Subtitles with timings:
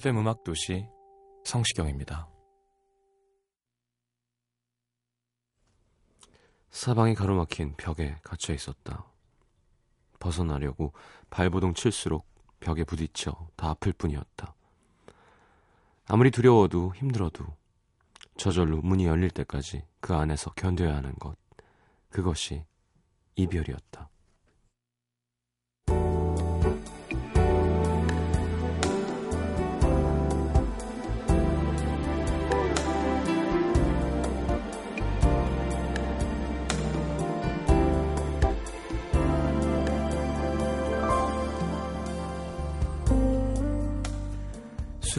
[0.00, 0.88] FM 음악 도시
[1.44, 2.26] 성시경입니다.
[6.70, 9.04] 사방이 가로막힌 벽에 갇혀 있었다.
[10.18, 10.94] 벗어나려고
[11.28, 12.26] 발버둥 칠수록
[12.60, 14.54] 벽에 부딪혀 더 아플 뿐이었다.
[16.06, 17.44] 아무리 두려워도 힘들어도
[18.38, 21.36] 저절로 문이 열릴 때까지 그 안에서 견뎌야 하는 것.
[22.08, 22.64] 그것이
[23.36, 24.08] 이별이었다.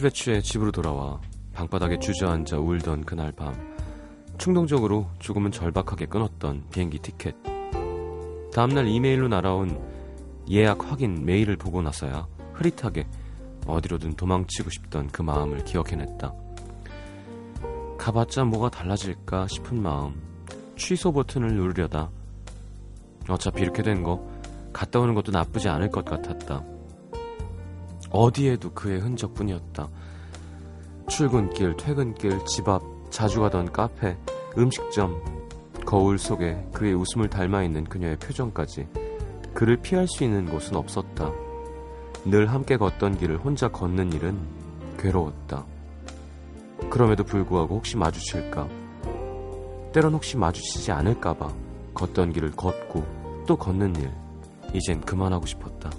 [0.02, 1.20] 술에 취해 집으로 돌아와
[1.52, 3.54] 방바닥에 주저앉아 울던 그날 밤
[4.36, 7.36] 충동적으로 조금은 절박하게 끊었던 비행기 티켓.
[8.52, 9.80] 다음날 이메일로 날아온
[10.50, 13.06] 예약 확인 메일을 보고 나서야 흐릿하게
[13.64, 16.34] 어디로든 도망치고 싶던 그 마음을 기억해냈다.
[17.96, 20.20] 가봤자 뭐가 달라질까 싶은 마음
[20.74, 22.10] 취소 버튼을 누르려다
[23.28, 24.28] 어차피 이렇게 된 거
[24.72, 26.71] 갔다 오는 것도 나쁘지 않을 것 같았다
[28.12, 29.88] 어디에도 그의 흔적뿐이었다.
[31.08, 34.16] 출근길, 퇴근길, 집 앞, 자주 가던 카페,
[34.56, 35.20] 음식점,
[35.84, 38.86] 거울 속에 그의 웃음을 닮아 있는 그녀의 표정까지
[39.54, 41.32] 그를 피할 수 있는 곳은 없었다.
[42.24, 44.38] 늘 함께 걷던 길을 혼자 걷는 일은
[44.98, 45.64] 괴로웠다.
[46.90, 48.68] 그럼에도 불구하고 혹시 마주칠까?
[49.92, 51.52] 때론 혹시 마주치지 않을까봐
[51.94, 53.04] 걷던 길을 걷고
[53.46, 54.10] 또 걷는 일,
[54.72, 55.90] 이젠 그만하고 싶었다.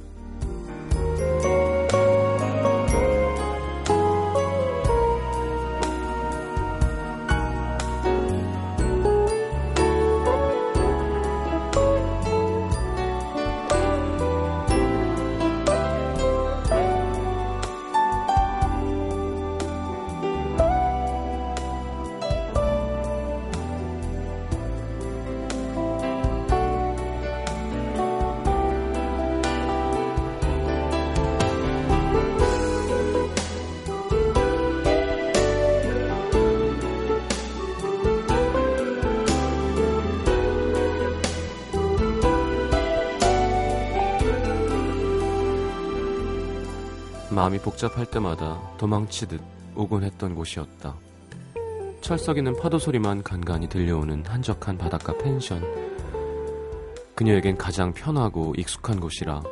[47.43, 49.41] 마음이 복잡할 때마다 도망치듯
[49.75, 50.95] 오곤 했던 곳이었다.
[51.99, 55.61] 철썩이는 파도 소리만 간간히 들려오는 한적한 바닷가 펜션.
[57.15, 59.43] 그녀에겐 가장 편하고 익숙한 곳이라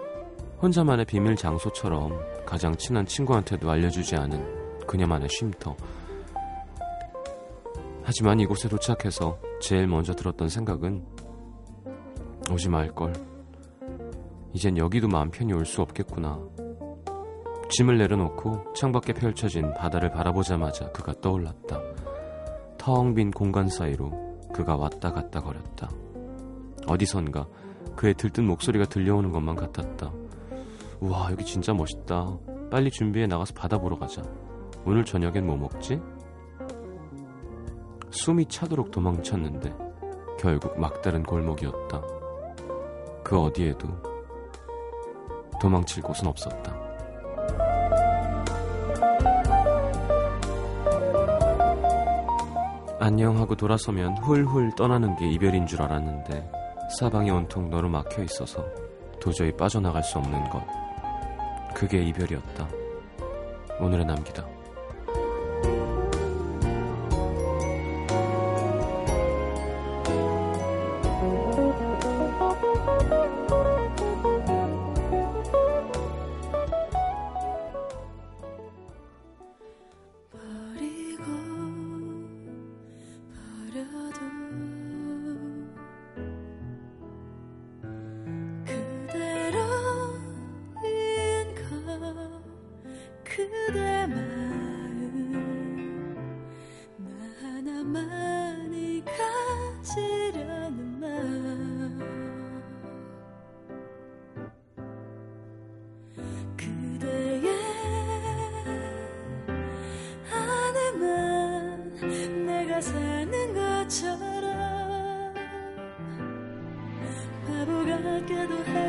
[0.62, 5.76] 혼자만의 비밀 장소처럼 가장 친한 친구한테도 알려주지 않은 그녀만의 쉼터.
[8.04, 11.06] 하지만 이곳에 도착해서 제일 먼저 들었던 생각은
[12.50, 13.12] 오지 말걸.
[14.54, 16.40] 이젠 여기도 마음 편히 올 수 없겠구나.
[17.72, 21.80] 짐을 내려놓고 창밖에 펼쳐진 바다를 바라보자마자 그가 떠올랐다.
[22.78, 24.12] 텅 빈 공간 사이로
[24.54, 25.90] 그가 왔다 갔다 거렸다.
[26.88, 27.48] 어디선가
[27.96, 30.12] 그의 들뜬 목소리가 들려오는 것만 같았다.
[31.00, 32.38] 우와, 여기 진짜 멋있다.
[32.70, 34.22] 빨리 준비해 나가서 바다 보러 가자.
[34.86, 36.02] 오늘 저녁엔 뭐 먹지?
[38.10, 39.74] 숨이 차도록 도망쳤는데
[40.38, 42.02] 결국 막다른 골목이었다.
[43.24, 43.88] 그 어디에도
[45.62, 46.91] 도망칠 곳은 없었다.
[53.04, 56.52] 안녕하고 돌아서면 훌훌 떠나는 게 이별인 줄 알았는데
[57.00, 58.64] 사방이 온통 너로 막혀 있어서
[59.20, 60.64] 도저히 빠져나갈 수 없는 것.
[61.74, 62.70] 그게 이별이었다.
[63.80, 64.51] 오늘의 남기다.
[118.38, 118.81] 밖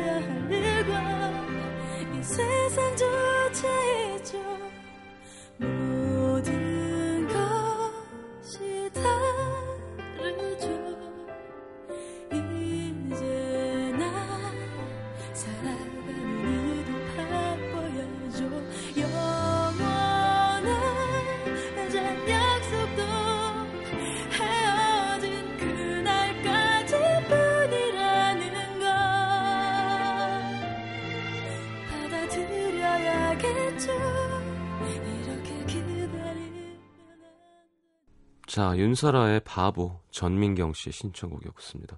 [38.53, 41.97] 자, 윤사라의 바보 전민경 씨의 신청곡이었습니다.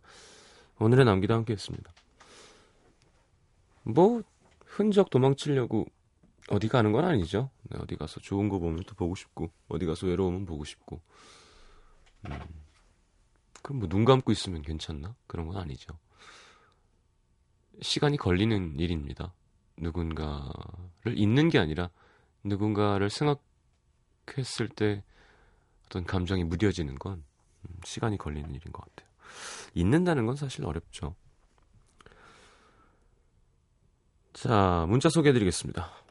[0.79, 1.91] 오늘의 남기도 함께 했습니다.
[3.83, 4.23] 뭐
[4.63, 5.85] 흔적 도망치려고
[6.47, 7.49] 어디 가는 건 아니죠.
[7.63, 11.01] 네, 어디 가서 좋은 거 보면 또 보고 싶고 어디 가서 외로우면 보고 싶고
[12.29, 12.39] 음,
[13.61, 15.13] 그럼 뭐 눈 감고 있으면 괜찮나?
[15.27, 15.99] 그런 건 아니죠.
[17.81, 19.33] 시간이 걸리는 일입니다.
[19.75, 21.89] 누군가를 잊는 게 아니라
[22.45, 25.03] 누군가를 생각했을 때
[25.85, 27.23] 어떤 감정이 무뎌지는 건
[27.63, 29.09] 음, 시간이 걸리는 일인 것 같아요.
[29.73, 31.15] 잊는다는 건 사실 어렵죠.
[34.33, 36.04] 자, 문자 소개해드리겠습니다.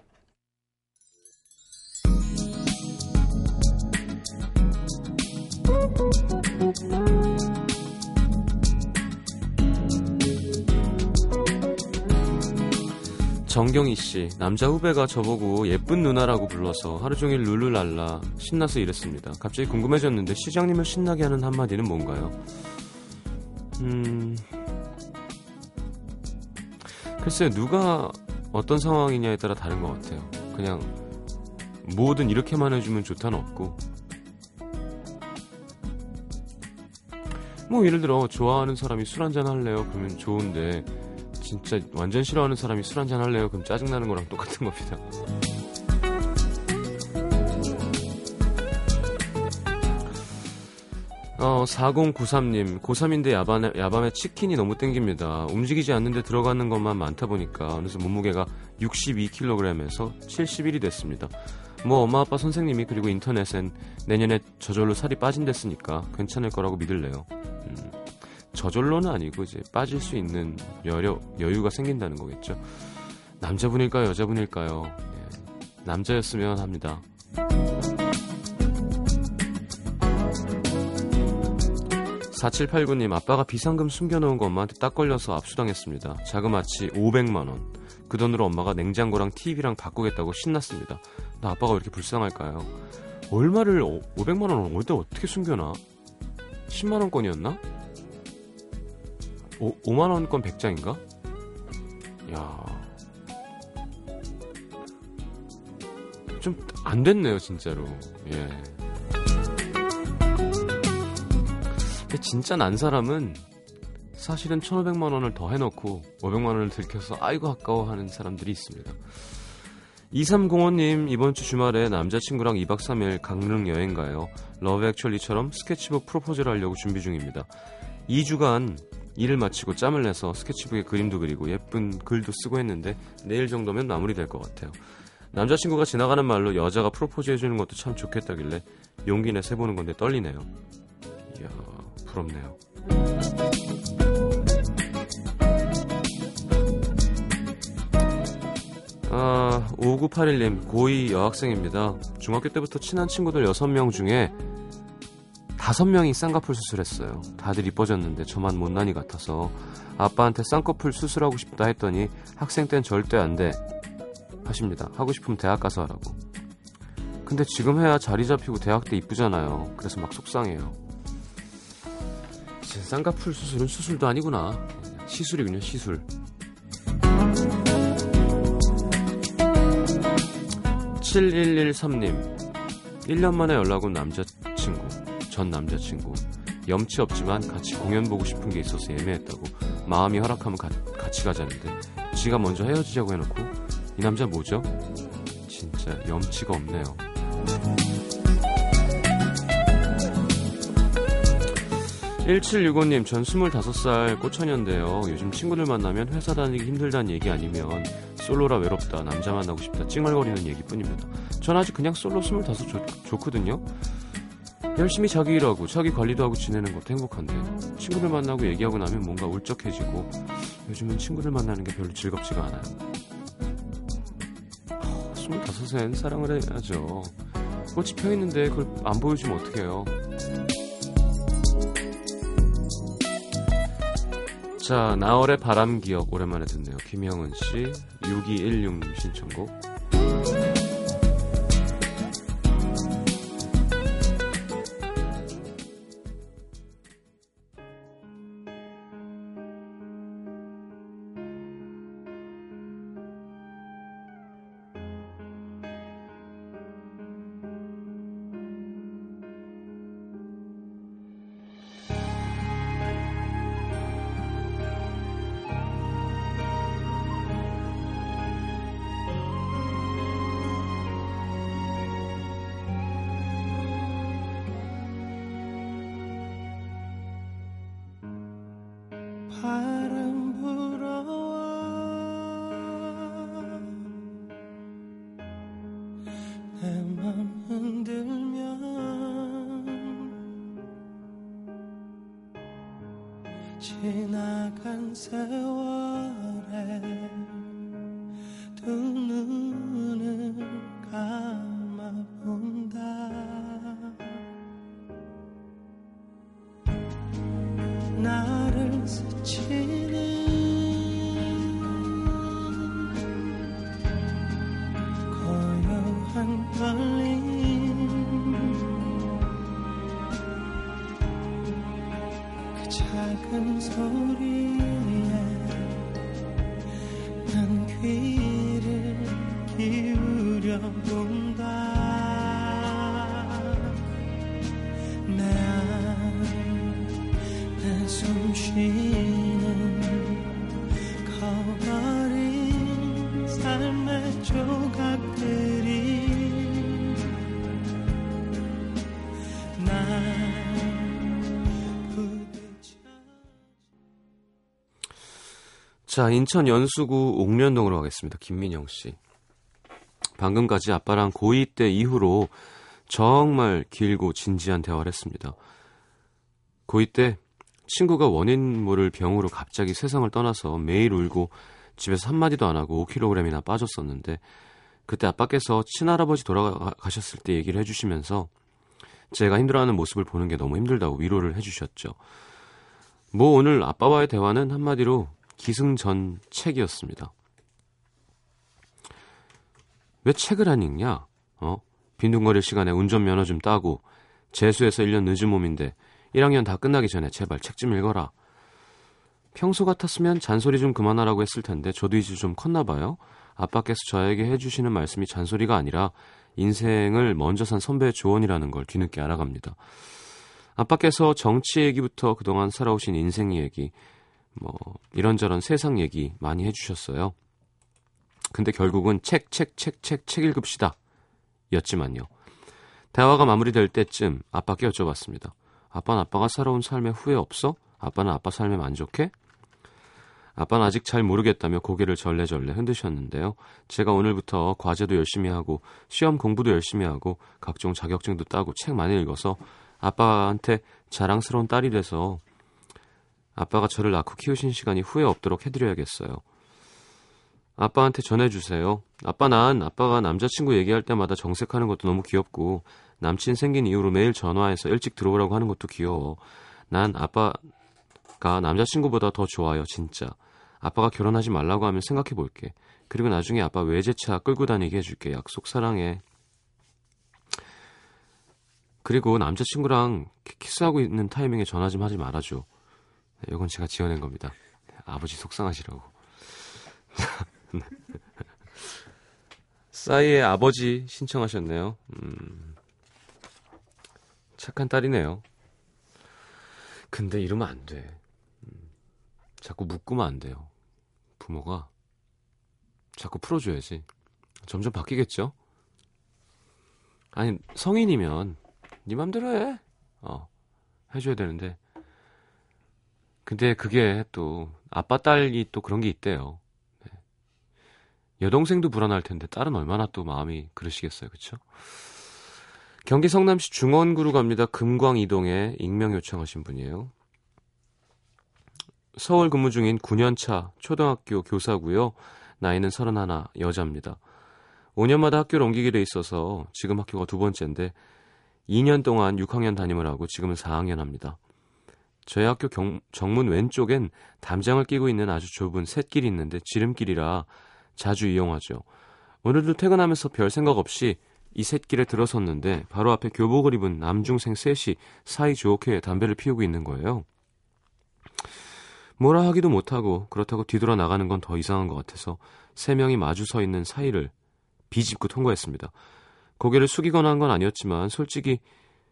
[13.54, 19.30] 정경희 씨, 남자 후배가 저보고 예쁜 누나라고 불러서 하루 종일 룰루랄라 신나서 이랬습니다.
[19.38, 22.32] 갑자기 궁금해졌는데 시장님을 신나게 하는 한마디는 뭔가요?
[23.78, 24.36] 음,
[27.22, 28.10] 글쎄요, 누가
[28.50, 30.28] 어떤 상황이냐에 따라 다른 것 같아요.
[30.56, 30.80] 그냥
[31.94, 33.76] 뭐든 이렇게만 해주면 좋다는 없고,
[37.70, 39.86] 뭐 예를 들어 좋아하는 사람이 술 한잔 할래요?
[39.92, 40.84] 그러면 좋은데
[41.44, 43.48] 진짜 완전 싫어하는 사람이 술 한잔 할래요?
[43.48, 44.98] 그럼 짜증나는 거랑 똑같은 겁니다.
[51.38, 55.46] 어, 4093님, 고3인데 야밤에, 야밤에 치킨이 너무 땡깁니다.
[55.50, 58.46] 움직이지 않는데 들어가는 것만 많다 보니까 어느새 몸무게가
[58.80, 61.28] 62kg에서 71이 됐습니다.
[61.84, 63.72] 뭐 엄마 아빠 선생님이 그리고 인터넷엔
[64.06, 67.26] 내년에 저절로 살이 빠진댔으니까 괜찮을 거라고 믿을래요.
[68.54, 72.58] 음, 저절로는 아니고 이제 빠질 수 있는 여려, 여유가 생긴다는 거겠죠.
[73.40, 74.84] 남자분일까요, 여자분일까요?
[74.86, 77.02] 예, 남자였으면 합니다.
[82.40, 86.24] 4789님, 아빠가 비상금 숨겨놓은 거 엄마한테 딱 걸려서 압수당했습니다.
[86.24, 87.72] 자그마치 500만원.
[88.08, 91.00] 그 돈으로 엄마가 냉장고랑 TV랑 바꾸겠다고 신났습니다.
[91.40, 92.58] 나 아빠가 왜 이렇게 불쌍할까요?
[93.30, 95.72] 얼마를, 500만원을 어디 어떻게 숨겨놔?
[96.68, 97.58] 10만원권이었나?
[99.60, 100.98] 5, 5만원권 100장인가?
[102.32, 102.74] 야
[106.40, 107.84] 좀 안 됐네요, 진짜로.
[108.30, 108.48] 예.
[112.02, 113.34] 근데 진짜 난 사람은
[114.12, 118.92] 사실은 1,500만 원을 더 해놓고 500만 원을 들켜서 아이고 아까워 하는 사람들이 있습니다.
[120.12, 124.28] 2305님 이번 주 주말에 남자친구랑 2박 3일 강릉 여행 가요.
[124.60, 127.46] 러브 액츄얼리처럼 스케치북 프로포즈를 하려고 준비 중입니다.
[128.08, 128.78] 2주간
[129.16, 134.42] 일을 마치고 짬을 내서 스케치북에 그림도 그리고 예쁜 글도 쓰고 했는데 내일 정도면 마무리될 것
[134.42, 134.72] 같아요.
[135.32, 138.62] 남자친구가 지나가는 말로 여자가 프로포즈 해주는 것도 참 좋겠다길래
[139.06, 140.38] 용기 내서 해보는 건데 떨리네요.
[141.40, 141.48] 이야
[142.06, 142.56] 부럽네요.
[149.16, 151.94] 아, 5981님, 고2 여학생입니다.
[152.18, 154.32] 중학교 때부터 친한 친구들 6명 중에
[155.72, 157.22] 5명이 쌍꺼풀 수술했어요.
[157.38, 159.50] 다들 이뻐졌는데 저만 못난이 같아서
[159.96, 163.50] 아빠한테 쌍꺼풀 수술하고 싶다 했더니 학생 땐 절대 안 돼.
[164.44, 164.90] 하십니다.
[164.94, 166.14] 하고 싶으면 대학 가서 하라고.
[167.24, 169.72] 근데 지금 해야 자리 잡히고 대학 때 이쁘잖아요.
[169.78, 170.72] 그래서 막 속상해요.
[172.62, 174.58] 쌍꺼풀 수술은 수술도 아니구나.
[175.06, 176.02] 시술이군요, 시술.
[181.00, 182.34] 7113님
[183.06, 184.53] 1년 만에 연락 온 남자친구
[185.34, 186.12] 전 남자친구
[186.68, 189.42] 염치 없지만 같이 공연 보고 싶은 게 있어서 예매했다고
[189.84, 191.70] 마음이 허락하면 가- 같이 가자는데
[192.14, 193.42] 지가 먼저 헤어지자고 해놓고
[193.98, 194.62] 이 남자 뭐죠?
[195.48, 196.84] 진짜 염치가 없네요
[202.26, 205.02] 1765님, 전 25살 꽃처녀인데요.
[205.08, 211.06] 요즘 친구들 만나면 회사 다니기 힘들다는 얘기 아니면 솔로라 외롭다, 남자 만나고 싶다, 찡얼거리는 얘기뿐입니다.
[211.42, 213.62] 전 아직 그냥 솔로 25 좋, 좋거든요.
[214.78, 217.34] 열심히 자기 일하고 자기 관리도 하고 지내는 것도 행복한데
[217.78, 220.10] 친구들 만나고 얘기하고 나면 뭔가 울적해지고
[220.68, 222.62] 요즘은 친구들 만나는 게 별로 즐겁지가 않아요.
[225.14, 227.02] 스물다섯엔 사랑을 해야죠.
[227.74, 229.84] 꽃이 펴 있는데 그걸 안 보여주면 어떡해요.
[234.58, 236.76] 자, 나월의 바람 기억 오랜만에 듣네요.
[236.88, 237.72] 김영은 씨,
[238.08, 239.63] 6216 신청곡.
[279.44, 281.04] 바람 불어와.
[286.62, 288.40] 내맘 흔들면
[293.60, 295.43] 지나간 세월
[355.94, 358.18] 자, 인천 연수구 옥련동으로 가겠습니다.
[358.20, 358.96] 김민영 씨.
[360.16, 362.26] 방금까지 아빠랑 고2 때 이후로
[362.88, 365.34] 정말 길고 진지한 대화를 했습니다.
[366.66, 367.16] 고2 때
[367.68, 371.30] 친구가 원인 모를 병으로 갑자기 세상을 떠나서 매일 울고
[371.76, 374.18] 집에서 한마디도 안 하고 5kg이나 빠졌었는데
[374.86, 378.26] 그때 아빠께서 친할아버지 돌아가셨을 때 얘기를 해주시면서
[379.12, 381.94] 제가 힘들어하는 모습을 보는 게 너무 힘들다고 위로를 해주셨죠.
[383.12, 385.06] 뭐 오늘 아빠와의 대화는 한마디로
[385.44, 387.12] 기승전 책이었습니다.
[390.04, 391.06] 왜 책을 안 읽냐?
[391.40, 391.56] 어?
[391.98, 393.82] 빈둥거릴 시간에 운전면허 좀 따고
[394.32, 395.74] 재수해서 1년 늦은 몸인데
[396.14, 398.10] 1학년 다 끝나기 전에 제발 책 좀 읽어라.
[399.34, 402.96] 평소 같았으면 잔소리 좀 그만하라고 했을 텐데 저도 이제 좀 컸나 봐요.
[403.34, 405.90] 아빠께서 저에게 해주시는 말씀이 잔소리가 아니라
[406.36, 409.56] 인생을 먼저 산 선배의 조언이라는 걸 뒤늦게 알아갑니다.
[410.56, 413.72] 아빠께서 정치 얘기부터 그동안 살아오신 인생 얘기,
[414.40, 414.54] 뭐
[414.92, 417.14] 이런저런 세상 얘기 많이 해주셨어요.
[418.32, 420.74] 근데 결국은 책, 책, 책, 책, 책 읽읍시다.
[421.52, 422.02] 였지만요.
[422.92, 425.32] 대화가 마무리될 때쯤 아빠께 여쭤봤습니다.
[425.70, 427.54] 아빠는 아빠가 살아온 삶에 후회 없어?
[427.78, 429.10] 아빠는 아빠 삶에 만족해?
[430.36, 433.34] 아빠는 아직 잘 모르겠다며 고개를 절레절레 흔드셨는데요.
[433.68, 439.36] 제가 오늘부터 과제도 열심히 하고 시험 공부도 열심히 하고 각종 자격증도 따고 책 많이 읽어서
[439.78, 440.58] 아빠한테
[440.90, 442.18] 자랑스러운 딸이 돼서
[443.34, 446.16] 아빠가 저를 낳고 키우신 시간이 후회 없도록 해드려야겠어요.
[447.56, 448.82] 아빠한테 전해주세요.
[449.04, 452.62] 아빠 난 아빠가 남자친구 얘기할 때마다 정색하는 것도 너무 귀엽고
[452.98, 456.16] 남친 생긴 이후로 매일 전화해서 일찍 들어오라고 하는 것도 귀여워.
[456.68, 460.06] 난 아빠가 남자친구보다 더 좋아요, 진짜.
[460.58, 462.52] 아빠가 결혼하지 말라고 하면 생각해 볼게.
[462.88, 465.12] 그리고 나중에 아빠 외제차 끌고 다니게 해줄게.
[465.12, 466.00] 약속 사랑해.
[468.82, 472.44] 그리고 남자친구랑 키- 키스하고 있는 타이밍에 전화 좀 하지 말아줘.
[473.26, 474.32] 네, 이건 제가 지어낸 겁니다.
[474.84, 475.82] 아버지 속상하시라고.
[479.70, 481.76] 싸이의 아버지 신청하셨네요.
[481.94, 482.54] 음,
[484.36, 485.22] 착한 딸이네요.
[486.90, 487.98] 근데 이러면 안 돼.
[488.42, 488.70] 음,
[489.36, 490.46] 자꾸 묶으면 안 돼요.
[491.18, 491.68] 부모가
[492.94, 493.84] 자꾸 풀어줘야지.
[494.46, 495.32] 점점 바뀌겠죠?
[497.10, 498.36] 아니 성인이면
[498.84, 499.58] 네 맘대로 해.
[500.02, 500.28] 어
[500.94, 501.56] 해줘야 되는데.
[503.24, 506.38] 근데 그게 또 아빠 딸이 또 그런 게 있대요.
[506.84, 506.92] 네.
[508.20, 511.36] 여동생도 불안할 텐데 딸은 얼마나 또 마음이 그러시겠어요, 그렇죠?
[512.84, 514.44] 경기 성남시 중원구로 갑니다.
[514.46, 516.90] 금광 이동에 익명 요청하신 분이에요.
[518.96, 521.92] 서울 근무 중인 9년차 초등학교 교사고요.
[522.38, 523.96] 나이는 31 여자입니다.
[524.76, 527.72] 5년마다 학교를 옮기게 돼 있어서 지금 학교가 두 번째인데
[528.48, 531.16] 2년 동안 6학년 담임을 하고 지금은 4학년 합니다.
[532.06, 537.24] 저희 학교 경, 정문 왼쪽엔 담장을 끼고 있는 아주 좁은 샛길이 있는데 지름길이라
[537.76, 538.62] 자주 이용하죠.
[539.22, 540.96] 오늘도 퇴근하면서 별 생각 없이
[541.32, 547.04] 이 샛길에 들어섰는데 바로 앞에 교복을 입은 남중생 셋이 사이 좋게 담배를 피우고 있는 거예요.
[548.98, 552.18] 뭐라 하기도 못하고 그렇다고 뒤돌아 나가는 건 더 이상한 것 같아서
[552.54, 554.10] 세 명이 마주 서 있는 사이를
[554.70, 555.72] 비집고 통과했습니다.
[556.38, 558.38] 고개를 숙이거나 한 건 아니었지만 솔직히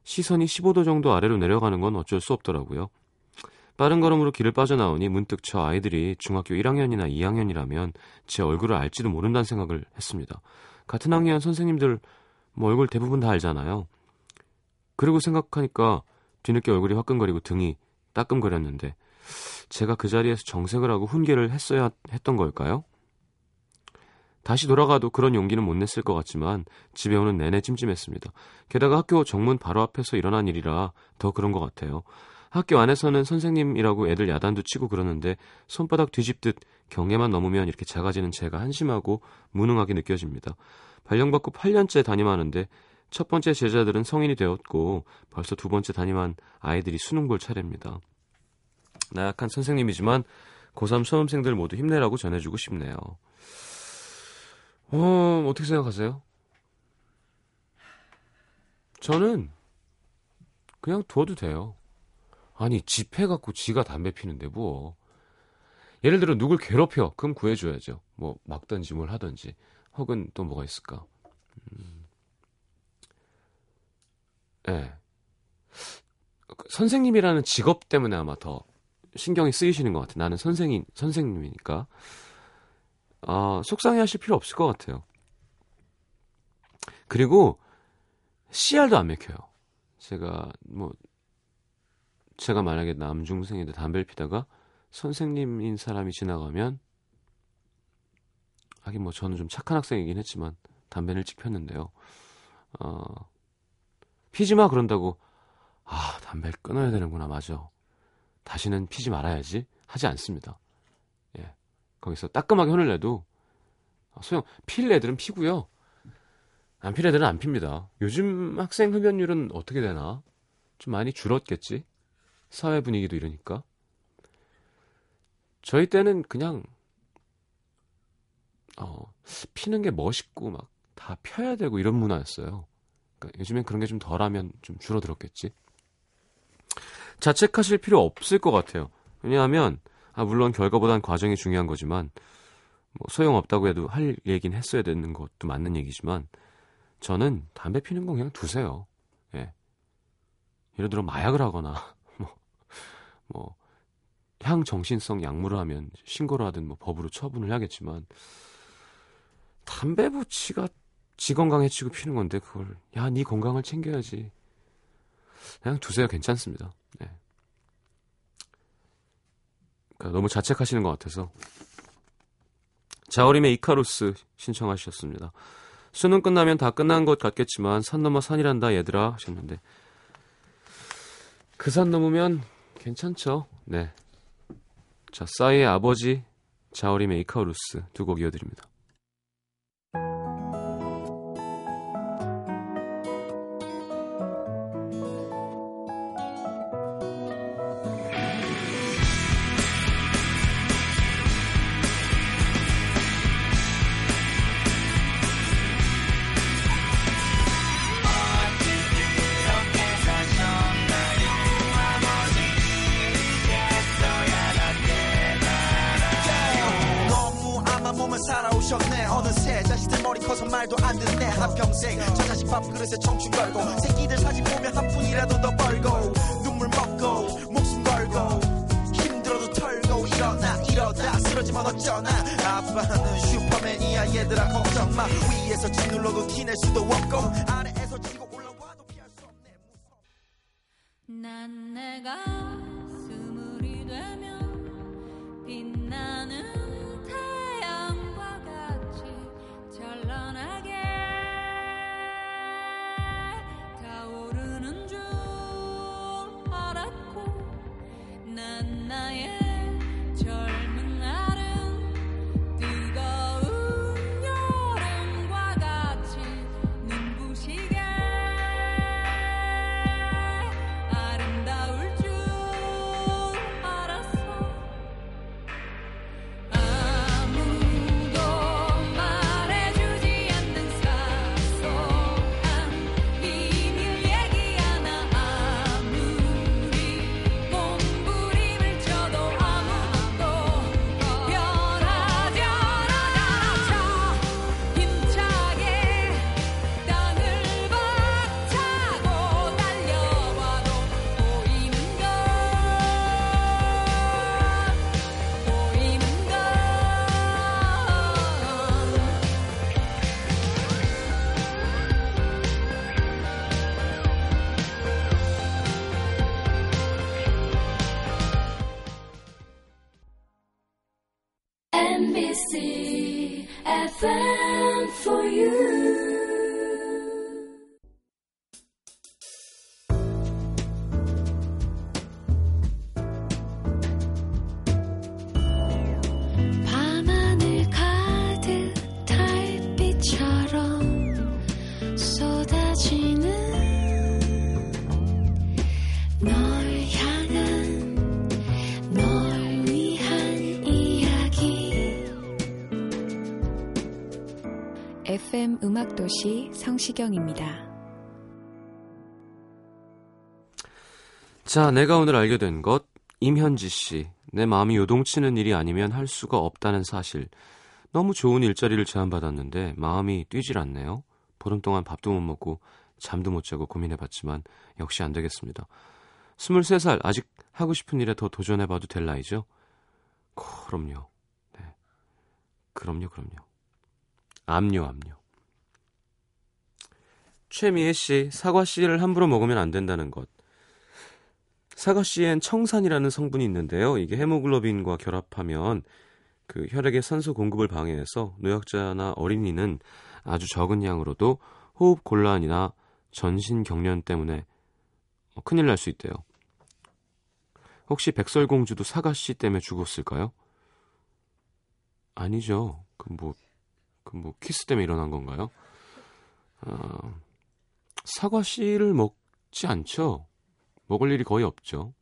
[0.04, 2.88] 시선이 15도 정도 아래로 내려가는 건 어쩔 수 없더라고요.
[3.76, 7.92] 빠른 걸음으로 길을 빠져나오니 문득 저 아이들이 중학교 1학년이나 2학년이라면
[8.26, 10.40] 제 얼굴을 알지도 모른다는 생각을 했습니다.
[10.86, 11.98] 같은 학년 선생님들
[12.54, 13.86] 뭐 얼굴 대부분 다 알잖아요.
[14.96, 16.02] 그리고 생각하니까
[16.42, 17.76] 뒤늦게 얼굴이 화끈거리고 등이
[18.12, 18.94] 따끔거렸는데
[19.68, 22.84] 제가 그 자리에서 정색을 하고 훈계를 했어야 했던 걸까요?
[24.42, 26.64] 다시 돌아가도 그런 용기는 못 냈을 것 같지만
[26.94, 28.32] 집에 오는 내내 찜찜했습니다.
[28.68, 32.02] 게다가 학교 정문 바로 앞에서 일어난 일이라 더 그런 것 같아요.
[32.52, 35.36] 학교 안에서는 선생님이라고 애들 야단도 치고 그러는데
[35.68, 36.56] 손바닥 뒤집듯
[36.90, 40.54] 경계만 넘으면 이렇게 작아지는 제가 한심하고 무능하게 느껴집니다.
[41.04, 42.68] 발령받고 8년째 담임하는데
[43.08, 48.00] 첫 번째 제자들은 성인이 되었고 벌써 두 번째 담임한 아이들이 수능 볼 차례입니다.
[49.12, 50.22] 나약한 선생님이지만
[50.74, 52.96] 고3 수험생들 모두 힘내라고 전해주고 싶네요.
[54.90, 56.20] 어, 어떻게 생각하세요?
[59.00, 59.50] 저는
[60.82, 61.76] 그냥 둬도 돼요.
[62.54, 64.96] 아니, 집해 갖고 지가 담배 피는데 뭐.
[66.04, 67.12] 예를 들어 누굴 괴롭혀.
[67.16, 68.00] 그럼 구해줘야죠.
[68.16, 69.54] 뭐 막든지 뭘 하든지.
[69.94, 71.04] 혹은 또 뭐가 있을까.
[71.72, 72.06] 음.
[74.64, 74.92] 네.
[76.68, 78.64] 선생님이라는 직업 때문에 아마 더
[79.16, 80.18] 신경이 쓰이시는 것 같아요.
[80.18, 81.86] 나는 선생님, 선생님이니까.
[83.22, 85.04] 아, 속상해 하실 필요 없을 것 같아요.
[87.08, 87.58] 그리고,
[88.50, 89.36] CR도 안 맥혀요.
[89.98, 90.92] 제가, 뭐,
[92.36, 94.46] 제가 만약에 남중생인데 담배를 피다가
[94.90, 96.78] 선생님인 사람이 지나가면,
[98.82, 100.56] 하긴 뭐 저는 좀 착한 학생이긴 했지만,
[100.88, 101.90] 담배를 일찍 폈는데요.
[102.80, 103.02] 어,
[104.32, 105.18] 피지 마 그런다고,
[105.84, 107.68] 아, 담배를 끊어야 되는구나, 맞아.
[108.44, 110.58] 다시는 피지 말아야지 하지 않습니다.
[111.38, 111.54] 예.
[112.00, 113.24] 거기서 따끔하게 혼을 내도
[114.22, 115.68] 소용 필 애들은 피고요.
[116.80, 117.88] 안 필 애들은 안 핍니다.
[118.00, 120.22] 요즘 학생 흡연율은 어떻게 되나?
[120.78, 121.84] 좀 많이 줄었겠지?
[122.52, 123.64] 사회 분위기도 이러니까.
[125.62, 126.62] 저희 때는 그냥
[128.80, 129.12] 어,
[129.54, 132.64] 피는 게 멋있고 막 다 펴야 되고 이런 문화였어요.
[133.18, 135.50] 그러니까 요즘엔 그런 게 좀 덜하면 좀 줄어들었겠지.
[137.20, 138.88] 자책하실 필요 없을 것 같아요.
[139.22, 139.80] 왜냐하면
[140.12, 142.10] 아, 물론 결과보단 과정이 중요한 거지만
[142.92, 146.28] 뭐 소용없다고 해도 할 얘기는 했어야 되는 것도 맞는 얘기지만
[147.00, 148.86] 저는 담배 피는 건 그냥 두세요.
[149.34, 149.52] 예.
[150.78, 151.74] 예를 들어 마약을 하거나
[153.32, 153.56] 뭐, 뭐
[154.42, 158.06] 향정신성 약물을 하면 신고를 하든 뭐 법으로 처분을 해야겠지만
[159.64, 160.68] 담배 부치가
[161.16, 164.30] 지 건강 해치고 피는 건데 그걸 야 네 건강을 챙겨야지
[165.62, 166.72] 그냥 두세요 괜찮습니다.
[166.98, 167.10] 네.
[169.96, 171.30] 그러니까 너무 자책하시는 것 같아서
[173.08, 175.32] 자우림의 이카루스 신청하셨습니다.
[175.92, 179.60] 수능 끝나면 다 끝난 것 같겠지만 산 넘어 산이란다 얘들아 하셨는데
[181.56, 182.42] 그 산 넘으면
[182.82, 183.46] 괜찮죠.
[183.64, 183.90] 네.
[185.12, 186.22] 자 싸이의 아버지
[186.72, 188.64] 자우림의 이카루스 두 곡 이어드립니다.
[220.22, 221.98] 커서 말도 안 듣네 한평생.
[222.14, 227.82] 저 자식 밥그릇에 청춘 걸고 새끼들 사진 보면 한 푼이라도 더 벌고 눈물 먹고 목숨
[227.84, 228.40] 걸고
[228.94, 231.18] 힘들어도 털고 일어나 이러다.
[231.20, 232.10] 쓰러지면 어쩌나.
[232.44, 235.04] 아빠는 슈퍼맨이야 얘들아 걱정 마.
[235.06, 237.18] 위에서 짓눌러도 티낼 수도 없고
[237.52, 239.50] 아래에서 치고 올라와도 피할 수 없네.
[239.68, 239.98] 무서워.
[241.06, 242.16] 난 내가
[243.06, 246.81] 스물이 되면 빛나는
[258.42, 259.28] 난 나의
[260.16, 260.71] 절
[355.64, 357.44] 음악도시 성시경입니다.
[361.44, 362.84] 자, 내가 오늘 알게 된 것.
[363.20, 364.08] 임현지 씨.
[364.32, 367.28] 내 마음이 요동치는 일이 아니면 할 수가 없다는 사실.
[367.92, 371.04] 너무 좋은 일자리를 제안받았는데 마음이 뛰질 않네요.
[371.38, 372.58] 보름 동안 밥도 못 먹고
[372.98, 374.42] 잠도 못 자고 고민해봤지만
[374.80, 375.68] 역시 안 되겠습니다.
[376.38, 379.44] 23살 아직 하고 싶은 일에 더 도전해봐도 될 나이죠?
[380.34, 381.06] 그럼요.
[381.56, 381.66] 네.
[382.72, 383.36] 그럼요, 그럼요.
[384.46, 385.21] 압류, 압류.
[387.52, 390.26] 최미애 씨, 사과 씨를 함부로 먹으면 안 된다는 것.
[391.76, 393.98] 사과 씨엔 청산이라는 성분이 있는데요.
[393.98, 395.82] 이게 헤모글로빈과 결합하면
[396.46, 399.80] 그 혈액의 산소 공급을 방해해서 노약자나 어린이는
[400.24, 401.38] 아주 적은 양으로도
[401.78, 402.72] 호흡 곤란이나
[403.10, 404.46] 전신 경련 때문에
[405.34, 406.12] 어, 큰일 날 수 있대요.
[407.90, 410.32] 혹시 백설공주도 사과 씨 때문에 죽었을까요?
[412.14, 412.82] 아니죠.
[412.96, 413.34] 그 뭐,
[414.04, 415.50] 그 뭐 키스 때문에 일어난 건가요?
[416.62, 417.14] 아,
[418.04, 420.26] 사과 씨를 먹지 않죠.
[420.86, 421.94] 먹을 일이 거의 없죠.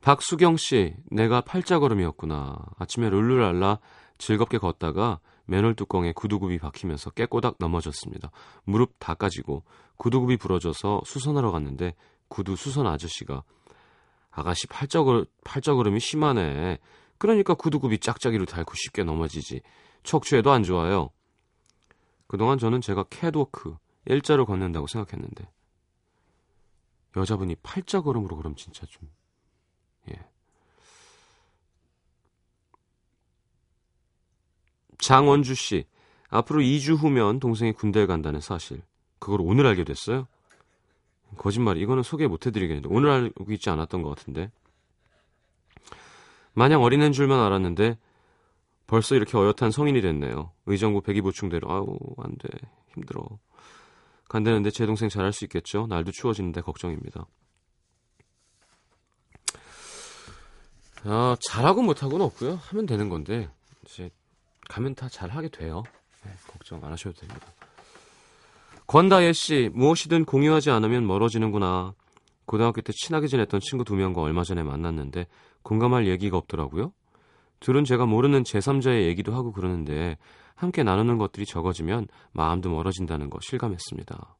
[0.00, 2.56] 박수경 씨, 내가 팔자 걸음이었구나.
[2.78, 3.80] 아침에 룰루랄라
[4.16, 8.30] 즐겁게 걷다가 맨홀 뚜껑에 구두굽이 박히면서 깨꼬닥 넘어졌습니다.
[8.64, 9.64] 무릎 다 까지고
[9.96, 11.94] 구두굽이 부러져서 수선하러 갔는데
[12.28, 13.42] 구두 수선 아저씨가
[14.30, 16.78] 아가씨 팔자걸, 팔자걸음이 심하네.
[17.16, 19.62] 그러니까 구두굽이 짝짝이로 닳고 쉽게 넘어지지.
[20.04, 21.10] 척추에도 안 좋아요.
[22.28, 25.48] 그동안 저는 제가 캣워크, 일자로 걷는다고 생각했는데
[27.16, 29.10] 여자분이 팔자 걸음으로 그럼 진짜 좀
[30.10, 30.24] 예.
[34.98, 35.84] 장원주 씨
[36.28, 38.82] 앞으로 2주 후면 동생이 군대에 간다는 사실
[39.18, 40.28] 그걸 오늘 알게 됐어요.
[41.36, 44.50] 거짓말 이거는 소개 못 해드리겠는데 오늘 알고 있지 않았던 것 같은데
[46.52, 47.98] 마냥 어린애인 줄만 알았는데
[48.88, 50.50] 벌써 이렇게 어엿한 성인이 됐네요.
[50.66, 52.48] 의정부 배기 보충대로 아우 안 돼
[52.94, 53.22] 힘들어.
[54.28, 55.86] 간다는데 제 동생 잘할 수 있겠죠?
[55.86, 57.26] 날도 추워지는데 걱정입니다.
[61.04, 62.56] 아, 잘하고 못하고는 없고요.
[62.56, 63.48] 하면 되는 건데
[63.86, 64.10] 이제
[64.68, 65.82] 가면 다 잘하게 돼요.
[66.24, 67.46] 네, 걱정 안 하셔도 됩니다.
[68.86, 71.94] 권다혜 씨, 무엇이든 공유하지 않으면 멀어지는구나.
[72.46, 75.26] 고등학교 때 친하게 지냈던 친구 두 명과 얼마 전에 만났는데
[75.62, 76.92] 공감할 얘기가 없더라고요.
[77.60, 80.16] 둘은 제가 모르는 제3자의 얘기도 하고 그러는데
[80.54, 84.36] 함께 나누는 것들이 적어지면 마음도 멀어진다는 거 실감했습니다.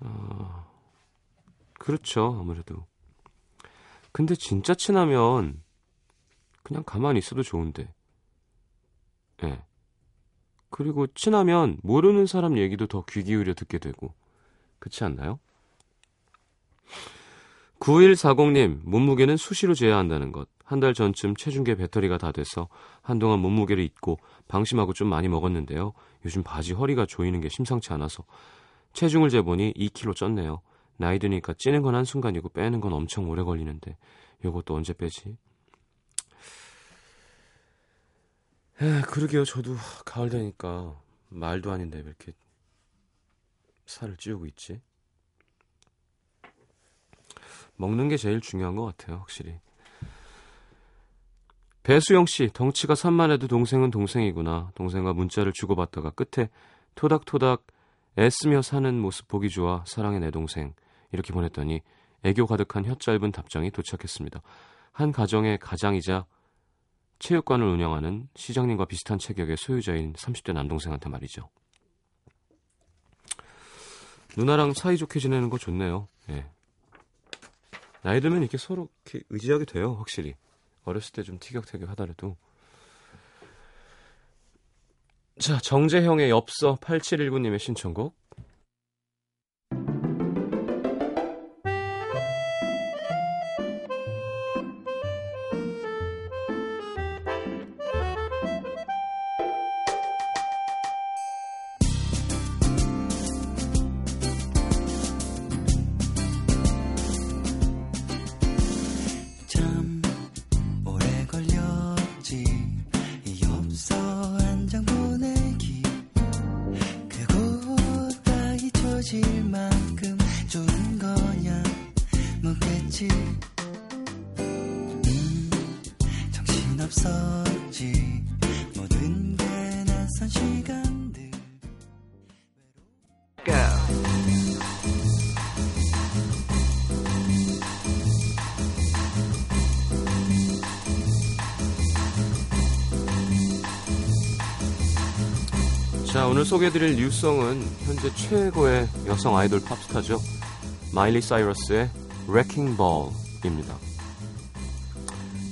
[0.00, 0.66] 어,
[1.78, 2.86] 그렇죠, 아무래도.
[4.12, 5.62] 근데 진짜 친하면
[6.62, 7.92] 그냥 가만히 있어도 좋은데.
[9.42, 9.46] 예.
[9.46, 9.64] 네.
[10.70, 14.14] 그리고 친하면 모르는 사람 얘기도 더 귀 기울여 듣게 되고.
[14.78, 15.38] 그렇지 않나요?
[17.80, 20.48] 9140님, 몸무게는 수시로 재야 한다는 것.
[20.70, 22.68] 한 달 전쯤 체중계 배터리가 다 돼서
[23.02, 25.92] 한동안 몸무게를 잊고 방심하고 좀 많이 먹었는데요.
[26.24, 28.22] 요즘 바지 허리가 조이는 게 심상치 않아서
[28.92, 30.60] 체중을 재보니 2kg 쪘네요.
[30.96, 33.96] 나이 드니까 찌는 건 한순간이고 빼는 건 엄청 오래 걸리는데
[34.44, 35.36] 요것도 언제 빼지?
[38.80, 39.44] 에, 그러게요.
[39.44, 39.74] 저도
[40.06, 40.96] 가을 되니까
[41.30, 42.32] 말도 아닌데 왜 이렇게
[43.86, 44.80] 살을 찌우고 있지?
[47.74, 49.58] 먹는 게 제일 중요한 것 같아요, 확실히.
[51.82, 54.72] 배수영 씨, 덩치가 산만해도 동생은 동생이구나.
[54.74, 56.50] 동생과 문자를 주고받다가 끝에
[56.94, 57.66] 토닥토닥
[58.18, 59.82] 애쓰며 사는 모습 보기 좋아.
[59.86, 60.74] 사랑해 내 동생.
[61.12, 61.80] 이렇게 보냈더니
[62.22, 64.42] 애교 가득한 혀 짧은 답장이 도착했습니다.
[64.92, 66.26] 한 가정의 가장이자
[67.18, 71.48] 체육관을 운영하는 시장님과 비슷한 체격의 소유자인 30대 남동생한테 말이죠.
[74.36, 76.08] 누나랑 사이좋게 지내는 거 좋네요.
[76.30, 76.46] 예.
[78.02, 80.34] 나이 들면 이렇게 서로 이렇게 의지하게 돼요, 확실히.
[80.84, 82.36] 어렸을 때 좀 티격태격 하더라도.
[85.38, 88.14] 자, 정재형의 엽서 8719님의 신청곡.
[146.12, 150.18] 자, 오늘 소개해드릴 뉴송은 현재 최고의 여성 아이돌 팝스타죠.
[150.92, 151.88] 마일리 사이러스의
[152.26, 153.76] Wrecking Ball입니다.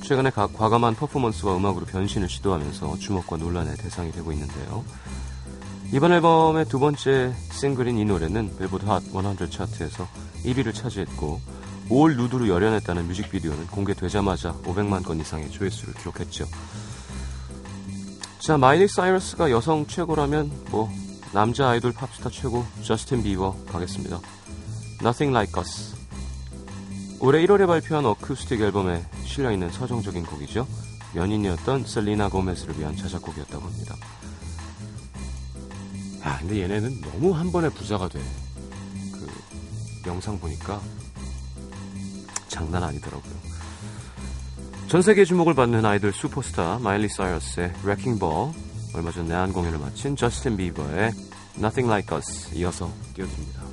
[0.02, 4.84] 최근에 각 과감한 퍼포먼스와 음악으로 변신을 시도하면서 주목과 논란의 대상이 되고 있는데요.
[5.92, 10.08] 이번 앨범의 두 번째 싱글인 이 노래는 빌보드 핫 100 차트에서
[10.44, 11.40] 1위를 차지했고
[11.88, 16.46] 5월 누드로 열연했다는 뮤직비디오는 공개되자마자 500만 건 이상의 조회수를 기록했죠.
[18.38, 20.88] 자, 마일리 사이러스가 여성 최고라면 뭐
[21.32, 24.20] 남자 아이돌 팝스타 최고 저스틴 비버 가겠습니다.
[25.00, 25.96] Nothing Like Us.
[27.20, 30.66] 올해 1월에 발표한 어쿠스틱 앨범에 실려 있는 서정적인 곡이죠.
[31.16, 33.96] 연인이었던 셀리나 고메스를 위한 자작곡이었다고 합니다.
[36.22, 38.20] 아, 근데 얘네는 너무 한 번에 부자가 돼.
[39.12, 39.28] 그
[40.06, 40.80] 영상 보니까
[42.48, 43.34] 장난 아니더라고요.
[44.88, 48.54] 전 세계 주목을 받는 아이돌 슈퍼스타 마일리 사이러스의 Wrecking Ball,
[48.94, 51.10] 얼마 전 내한 공연을 마친 저스틴 비버의
[51.58, 53.67] Nothing Like Us 이어서 띄워드립니다.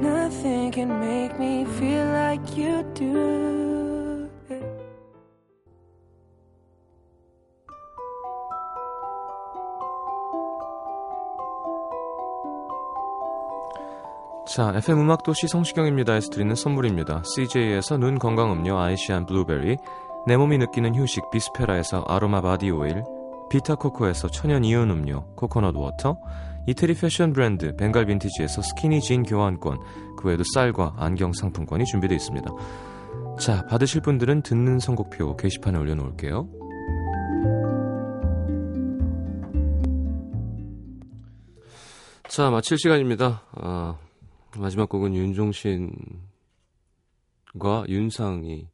[0.00, 3.48] Nothing can make me feel like you do.
[14.48, 17.22] 자, FM 음악 도시 성시경입니다에서 드리는 선물입니다.
[17.22, 19.76] CJ에서 눈 건강 음료 아이시안 블루베리,
[20.26, 23.04] 내 몸이 느끼는 휴식 비스페라에서 아로마 바디 오일,
[23.50, 26.18] 비타코코에서 천연 이온 음료 코코넛 워터,
[26.66, 29.78] 이태리 패션 브랜드 벵갈 빈티지에서 스키니 진 교환권,
[30.16, 32.50] 그 외에도 쌀과 안경 상품권이 준비되어 있습니다.
[33.40, 36.48] 자, 받으실 분들은 듣는 선곡표 게시판에 올려놓을게요.
[42.28, 43.42] 자, 마칠 시간입니다.
[43.52, 43.96] 아,
[44.58, 45.88] 마지막 곡은 윤종신과
[47.88, 48.68] 윤상이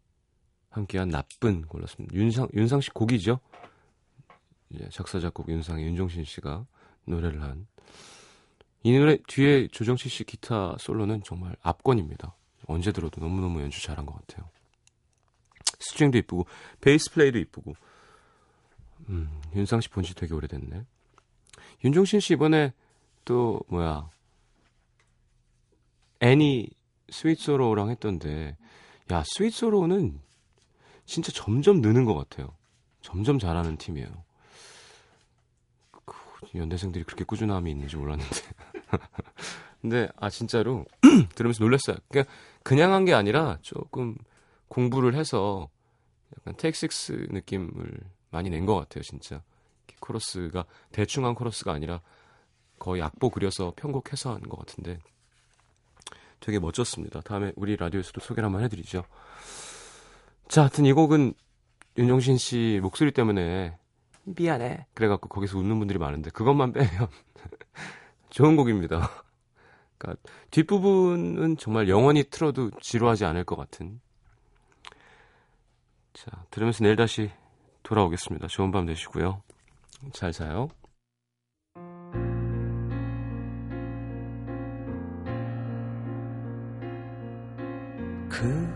[0.70, 2.14] 함께한 나쁜 골랐습니다.
[2.16, 3.38] 윤상 윤상 씨 곡이죠.
[4.80, 6.66] 예, 작사 작곡 윤상이 윤종신 씨가
[7.06, 7.66] 노래를 한
[8.86, 12.36] 이 노래 뒤에 조정치 씨 기타 솔로는 정말 압권입니다.
[12.66, 14.48] 언제 들어도 너무너무 연주 잘한 것 같아요.
[15.80, 16.46] 스트링도 이쁘고
[16.82, 17.74] 베이스 플레이도 이쁘고
[19.08, 20.84] 음, 윤상 씨 본지 되게 오래됐네.
[21.82, 22.74] 윤종신 씨 이번에
[23.24, 24.10] 또 뭐야
[26.20, 26.68] 아니
[27.08, 28.58] 스윗 소로우랑 했던데
[29.10, 30.20] 야 스윗 소로우는
[31.06, 32.54] 진짜 점점 느는 것 같아요.
[33.00, 34.24] 점점 잘하는 팀이에요.
[36.54, 38.36] 그 연대생들이 그렇게 꾸준함이 있는지 몰랐는데.
[39.82, 40.86] 근데 아 진짜로
[41.34, 41.96] 들으면서 놀랐어요.
[42.08, 42.24] 그냥
[42.62, 44.16] 그냥 한 게 아니라 조금
[44.68, 45.68] 공부를 해서
[46.38, 47.98] 약간 텍식스 느낌을
[48.30, 49.42] 많이 낸 것 같아요, 진짜.
[50.00, 52.00] 코러스가 대충 한 코러스가 아니라
[52.78, 54.98] 거의 악보 그려서 편곡해서 한 것 같은데
[56.40, 57.20] 되게 멋졌습니다.
[57.22, 59.04] 다음에 우리 라디오에서도 소개를 한번 해드리죠.
[60.48, 61.34] 자, 하여튼 이 곡은
[61.98, 63.76] 윤종신 씨 목소리 때문에
[64.24, 64.86] 미안해.
[64.94, 66.88] 그래갖고 거기서 웃는 분들이 많은데 그것만 빼면
[68.30, 69.10] 좋은 곡입니다.
[69.98, 74.00] 그러니까 뒷부분은 정말 영원히 틀어도 지루하지 않을 것 같은.
[76.12, 77.30] 자, 들으면서 내일 다시
[77.82, 78.46] 돌아오겠습니다.
[78.48, 79.42] 좋은 밤 되시고요.
[80.12, 80.68] 잘 자요.
[88.28, 88.73] 그